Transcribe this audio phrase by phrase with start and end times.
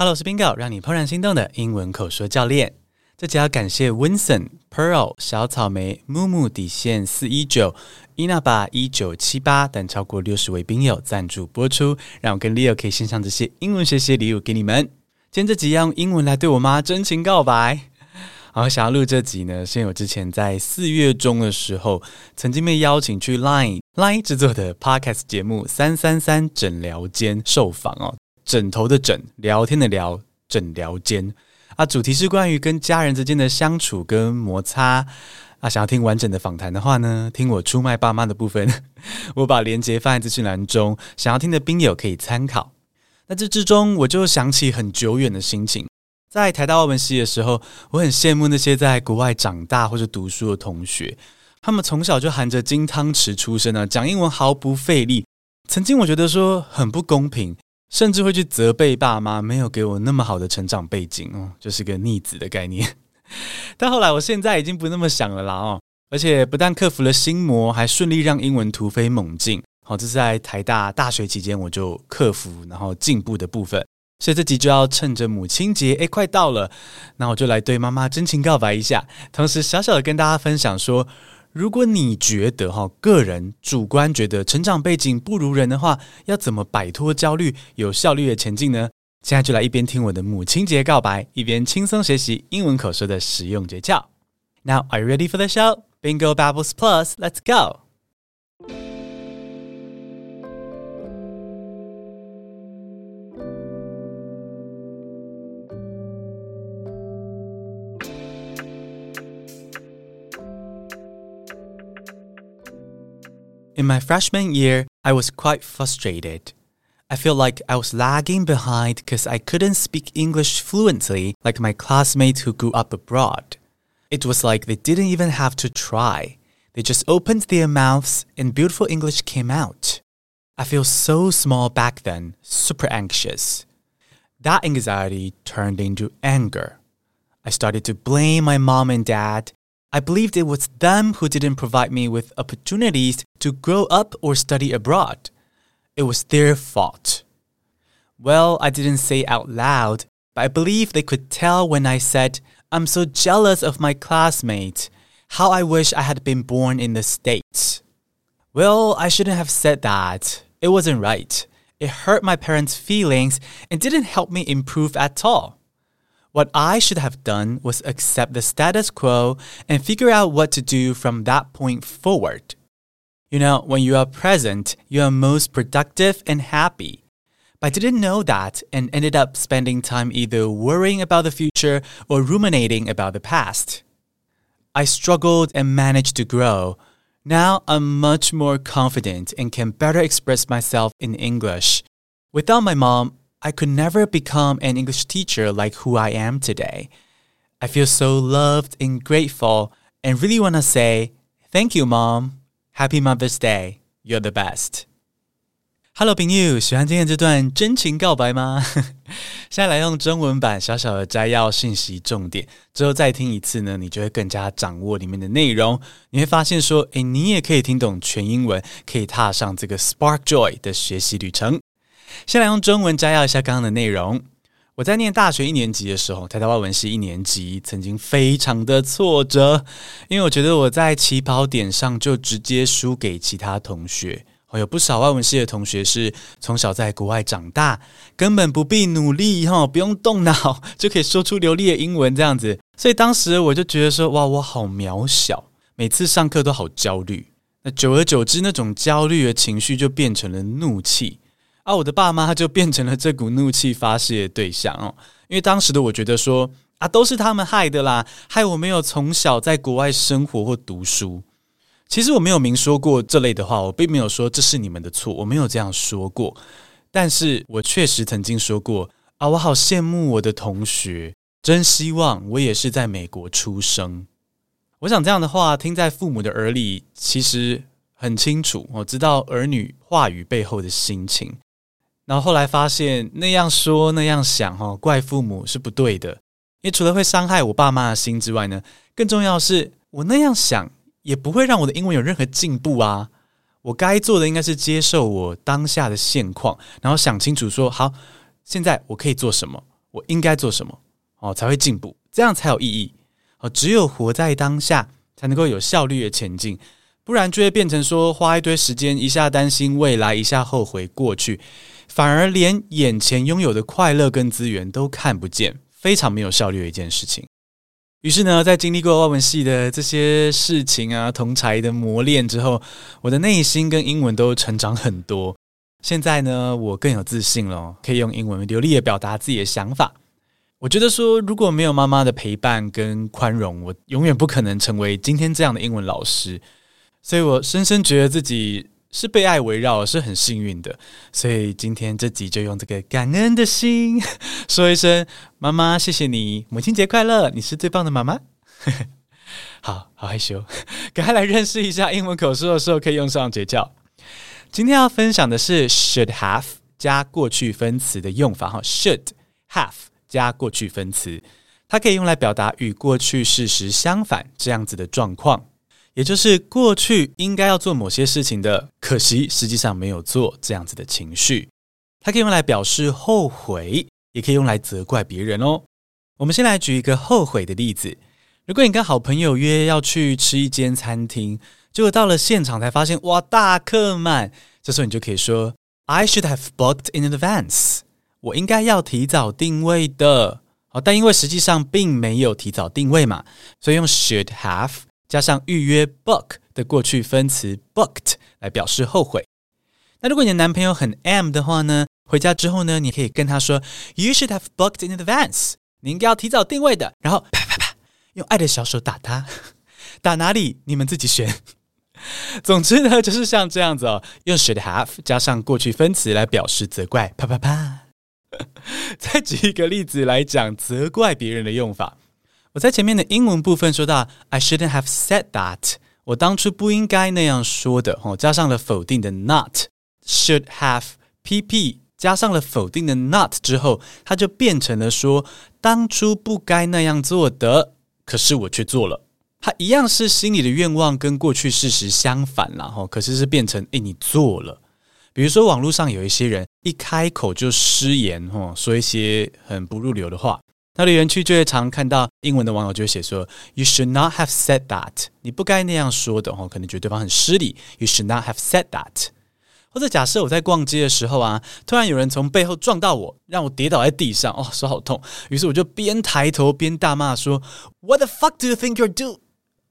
[0.00, 2.72] Hello，我是 Bingo，让你怦然心动的英文口说教练。
[3.16, 7.74] 这集要感谢 Vincent、Pearl、小草莓、木木底线四一九、
[8.14, 14.88] 伊娜巴一九七八等超过六十位宾友赞助播出，让我跟 Leo 可以献上这些英文学习礼物给你们。
[15.32, 17.80] 今天这集要用英文来对我妈真情告白。
[18.52, 22.00] 好，想要录这集呢，是因为我之前在四月中的时候，
[22.36, 28.14] 曾经被邀请去 Line Line 制作的 Podcast 节目三三三诊疗间受访哦。
[28.48, 31.34] 枕头的枕，聊天的聊，诊聊间
[31.76, 35.06] 啊，主题是关于跟家人之间的相处跟摩擦
[35.60, 35.68] 啊。
[35.68, 38.66] 想要听完整的访谈的话呢，听我出卖爸妈的部分，
[39.36, 42.72] 我把连接放在资讯栏中，想要听的宾友可以参考。
[43.26, 45.86] 那这之中，我就想起很久远的心情，
[46.30, 51.18] 在台大外文系的时候，我很羡慕那些在国外长大或者读书的同学，
[51.60, 55.26] 他们从小就含着金汤匙出生啊，讲英文毫不费力。
[55.68, 57.54] 曾经我觉得说很不公平。
[57.90, 62.96] 甚至会去责备爸妈没有给我那么好的成长背景哦，就是个逆子的概念。
[63.76, 69.62] 但后来我现在已经不那么想了啦哦，而且不但克服了心魔，还顺利让英文突飞猛进。
[69.86, 73.84] 好，这是在台大大学期间我就克服然后进步的部分。
[74.22, 76.70] 所以这集就要趁着母亲节诶，快到了，
[77.16, 81.06] 那我就来对妈妈真情告白一下，同时小小的跟大家分享说。
[81.58, 88.88] 如果你觉得哈，个人主观觉得成长背景不如人的话，要怎么摆脱焦虑，有效率的前进呢？
[89.24, 94.00] 现在就来一边听我的母亲节告白，一边轻松学习英文口说的实用诀窍。
[94.62, 95.82] Now, are you ready for the show?
[96.00, 97.87] Bingo Babbles Plus, let's go!
[113.88, 116.52] My freshman year, I was quite frustrated.
[117.10, 121.72] I feel like I was lagging behind because I couldn't speak English fluently like my
[121.72, 123.56] classmates who grew up abroad.
[124.10, 126.36] It was like they didn't even have to try.
[126.74, 130.02] They just opened their mouths and beautiful English came out.
[130.58, 133.64] I feel so small back then, super anxious.
[134.38, 136.78] That anxiety turned into anger.
[137.44, 139.52] I started to blame my mom and dad
[139.90, 144.34] I believed it was them who didn't provide me with opportunities to grow up or
[144.34, 145.30] study abroad.
[145.96, 147.22] It was their fault.
[148.18, 150.04] Well, I didn't say out loud,
[150.34, 152.40] but I believe they could tell when I said,
[152.70, 154.90] I'm so jealous of my classmates.
[155.32, 157.82] How I wish I had been born in the States.
[158.52, 160.42] Well, I shouldn't have said that.
[160.60, 161.46] It wasn't right.
[161.80, 165.57] It hurt my parents' feelings and didn't help me improve at all.
[166.38, 169.38] What I should have done was accept the status quo
[169.68, 172.54] and figure out what to do from that point forward.
[173.28, 177.02] You know, when you are present, you are most productive and happy.
[177.58, 181.82] But I didn't know that and ended up spending time either worrying about the future
[182.08, 183.82] or ruminating about the past.
[184.76, 186.78] I struggled and managed to grow.
[187.24, 191.82] Now I'm much more confident and can better express myself in English.
[192.32, 196.89] Without my mom, I could never become an English teacher like who I am today.
[197.59, 201.11] I feel so loved and grateful and really want to say
[201.51, 202.39] thank you, Mom.
[202.71, 203.79] Happy Mother's Day.
[204.03, 204.85] You're the best.
[205.95, 208.65] Hello，朋友，喜欢今天这段真情告白吗？
[209.51, 215.79] 现在来用中文版小小的摘要信息重点，之后再听一次呢，你就会更加掌握里面的内容。
[216.09, 221.61] 你会发现说，诶，你也可以听懂全英文，可以踏上这个 Spark Joy 的学习旅程。
[222.26, 224.20] 先来用中文摘要一下刚刚的内容。
[224.76, 229.64] 我在念大学一年级的时候，台大外文系一年级，曾经非常的挫折，
[230.08, 234.24] 因为我觉得我在起跑点上就直接输给其他同学。
[234.52, 237.78] 有不少外文系的同学是从小在国外长大，
[238.16, 242.58] 根本不必努力哈，不用动脑 就可以说出流利的英文这样子。
[242.76, 247.26] 所以当时我就觉得说，哇，我好渺小，每次上课都好焦虑。
[247.64, 251.18] 那久而久之，那种焦虑的情绪就变成了怒气。
[251.68, 254.94] 啊，我的爸妈就变成了这股怒气发泄的对象哦。
[255.28, 261.22] 因为当时的我觉得说啊，都是他们害的啦，害我没有从小在国外生活或读书。
[261.86, 266.34] 其实我没有明说过这类的话，我并没有说这是你们的错，我没有这样说过。
[266.90, 268.88] 但是我确实曾经说过
[269.18, 274.06] 啊，我好羡慕我的同学，真希望我也是在美国出生。
[274.78, 277.62] 我想这样的话听在父母的耳里，其实
[277.92, 281.36] 很清楚，我知道儿女话语背后的心情。
[282.08, 286.08] 然后后来发现那样说那样想哈，怪父母是不对的，
[286.62, 288.62] 因为除了会伤害我爸妈的心之外呢，
[288.94, 290.70] 更重要的是我那样想
[291.02, 293.10] 也不会让我的英文有任何进步啊。
[293.60, 297.92] 我该做的应该是接受我当下的现况，然后想清楚说好，
[298.42, 300.78] 现在我可以做什么，我应该做什么？
[301.18, 302.94] 哦，才会进步，这样才有意义。
[303.40, 303.50] 哦。
[303.50, 306.58] 只有活在当下，才能够有效率的前进，
[307.04, 311.38] 不然就会变成说花一堆时间，一下担心未来，一下后悔过去，
[311.98, 317.26] 反而连眼前拥有的快乐跟资源都看不见，非常没有效率的一件事情。
[318.02, 322.62] 于是呢，在经历过外文系的这些事情啊，同才的磨练之后，
[323.00, 325.36] 我的内心跟英文都成长很多。
[325.82, 329.92] 现在呢，我更有自信了，可以用英文流利的表达自己的想法。
[330.60, 336.40] 我觉得说，如果没有妈妈的陪伴跟宽容，我永远不可能成为今天这样的英文老师。
[337.02, 340.78] 所以我深深觉得自己是被爱围绕，是很幸运的。
[341.12, 344.00] 所以今天这集就用这个感恩的心
[344.48, 345.06] 说一声：
[345.38, 348.18] 妈妈，谢谢你，母亲节快乐，你是最棒的妈妈。
[349.60, 350.44] 好好害羞，
[350.94, 353.70] 赶快来认识一下英文口说的时候可以用上诀窍。
[354.50, 356.44] 今天要分享的是 should have
[356.78, 359.08] 加过去分词的用法哈，should
[359.52, 359.74] have
[360.08, 361.22] 加过去分词，
[361.68, 365.44] 它可以用来表达与过去事实相反这样子的状况，
[365.98, 371.48] 也就是过去应该要做某些事情的，可惜实际上没有做这样子的情绪。
[371.98, 375.64] 它可以用来表示后悔，也可以用来责怪别人哦。
[376.18, 377.98] 我们先来举一个后悔的例子：
[378.46, 381.40] 如果你跟好朋友约要去吃一间餐厅。
[381.72, 384.30] 结果到了现场才发现，哇，大客满。
[384.62, 385.52] 这时候你就可以说
[385.86, 387.80] ，I should have booked in advance。
[388.20, 390.42] 我应该要提早订位的。
[390.68, 393.24] 好，但因为实际上并没有提早订位嘛，
[393.60, 394.70] 所以用 should have
[395.08, 399.24] 加上预约 book 的过去分词 booked 来表示后悔。
[400.00, 403.62] 那如果你的男朋友很 am 的话呢，回家之后呢，你可以跟他说
[403.96, 405.54] ，You should have booked in advance。
[405.80, 406.92] 你应该要提早定位的。
[407.00, 407.74] 然后啪啪啪，
[408.14, 409.26] 用爱的小手打他，
[410.02, 410.60] 打哪里？
[410.66, 411.34] 你们自己选。
[412.44, 417.80] 总之呢，就是像这样子哦，用 should have 加上过去分词来表示责怪，啪啪啪。
[418.98, 421.96] 再举一个例子来讲责怪别人的用法。
[422.54, 425.74] 我在前面的英文部分说到，I shouldn't have said that，
[426.04, 430.84] 我当初不应该那样说的哦，加上了否定的 not，should have
[431.22, 435.24] pp 加上了否定的 not 之后，它就变成了说
[435.60, 437.74] 当初不该那样做的，
[438.04, 439.04] 可是我却做了。
[439.40, 444.60] 它一样是心里的愿望跟过去事实相反了哈，可是是变成诶，你做了。
[445.12, 450.40] 比如说网络上有一些人一开口就失言哈，说一些很不入流的话，
[450.78, 457.56] 那留言区就会常看到英文的网友就会写说，You should not have said that，你不该那样说的哈，可能觉得对方很失礼。
[457.78, 459.08] You should not have said that。
[459.70, 465.02] 或者假设我在逛街的时候啊，突然有人从背后撞到我，让我跌倒在地上，哦，手好痛。
[465.30, 467.42] 于是我就边抬头边大骂说
[467.80, 469.20] ，What the fuck do you think you're do？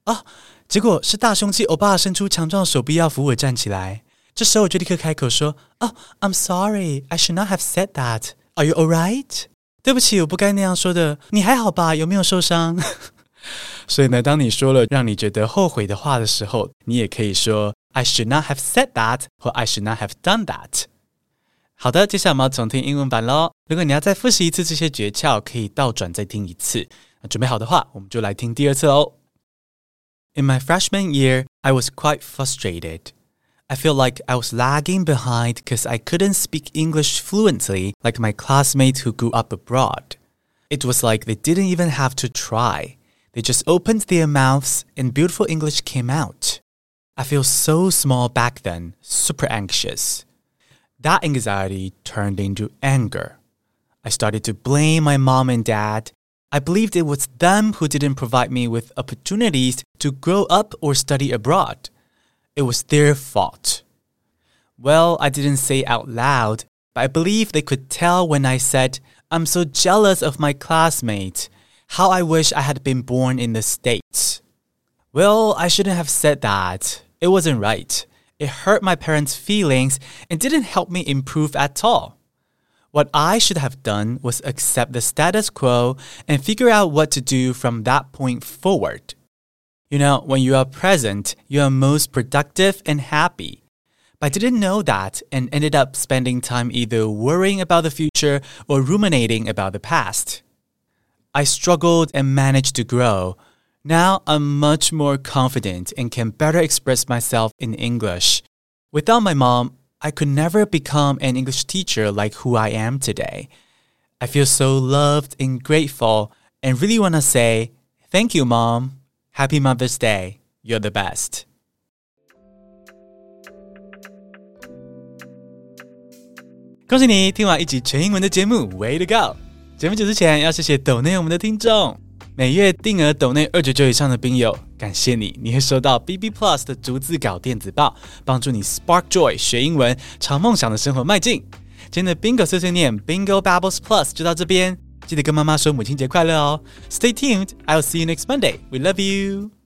[0.04, 0.24] 啊！
[0.68, 4.02] 结果是大胸肌欧巴伸出强壮手臂要扶我站起来。
[4.34, 8.32] 这时候我就立刻开口说：“哦、oh,，I'm sorry, I should not have said that.
[8.54, 9.46] Are you all right？
[9.82, 11.18] 对不起，我不该那样说的。
[11.30, 11.94] 你还好吧？
[11.94, 12.78] 有没有受伤？
[13.86, 20.84] 所以呢，当你说了让你觉得后悔的话的时候，你也可以说 “I should not have said that” 或 “I should not have done that”。
[21.74, 23.52] 好的，接下来我们要重听英文版喽。
[23.68, 26.88] 如果你要再复习一次这些诀窍，可以倒转再听一次。
[27.30, 29.12] 准备好的话，我们就来听第二次哦。
[30.34, 33.00] In my freshman year, I was quite frustrated.
[33.70, 38.32] I feel like I was lagging behind because I couldn't speak English fluently like my
[38.32, 40.16] classmates who grew up abroad.
[40.70, 42.96] It was like they didn't even have to try.
[43.32, 46.60] They just opened their mouths and beautiful English came out.
[47.16, 50.24] I feel so small back then, super anxious.
[50.98, 53.38] That anxiety turned into anger.
[54.04, 56.12] I started to blame my mom and dad
[56.50, 60.94] I believed it was them who didn't provide me with opportunities to grow up or
[60.94, 61.90] study abroad.
[62.58, 63.84] It was their fault.
[64.76, 68.98] Well, I didn't say out loud, but I believe they could tell when I said,
[69.30, 71.48] I'm so jealous of my classmate.
[71.90, 74.42] How I wish I had been born in the States.
[75.12, 77.04] Well, I shouldn't have said that.
[77.20, 78.04] It wasn't right.
[78.40, 82.18] It hurt my parents' feelings and didn't help me improve at all.
[82.90, 85.96] What I should have done was accept the status quo
[86.26, 89.14] and figure out what to do from that point forward.
[89.90, 93.62] You know, when you are present, you are most productive and happy.
[94.20, 98.40] But I didn't know that and ended up spending time either worrying about the future
[98.66, 100.42] or ruminating about the past.
[101.34, 103.36] I struggled and managed to grow.
[103.82, 108.42] Now I'm much more confident and can better express myself in English.
[108.92, 113.48] Without my mom, I could never become an English teacher like who I am today.
[114.20, 117.72] I feel so loved and grateful and really want to say
[118.10, 118.98] thank you, Mom.
[119.38, 120.38] Happy Mother's Day.
[120.64, 121.42] You're the best.
[126.88, 129.36] 恭喜你听完一集全英文的节目，Way to go！
[129.76, 131.96] 节目结束前要谢谢抖内我们的听众，
[132.34, 141.44] 每月定额抖内二九九以上的宾友，感谢你，你会收到 B B Plus 的逐字稿电子报，帮助你 Spark Joy 学英文，朝梦想的生活迈进。
[141.92, 144.76] 今天的 Bingo 碎碎念 Bingo Babbles Plus 就到这边，
[145.07, 146.61] 记得跟妈妈说母亲节快乐哦。
[146.89, 148.59] Stay tuned, I'll see you next Monday.
[148.71, 149.56] We love you.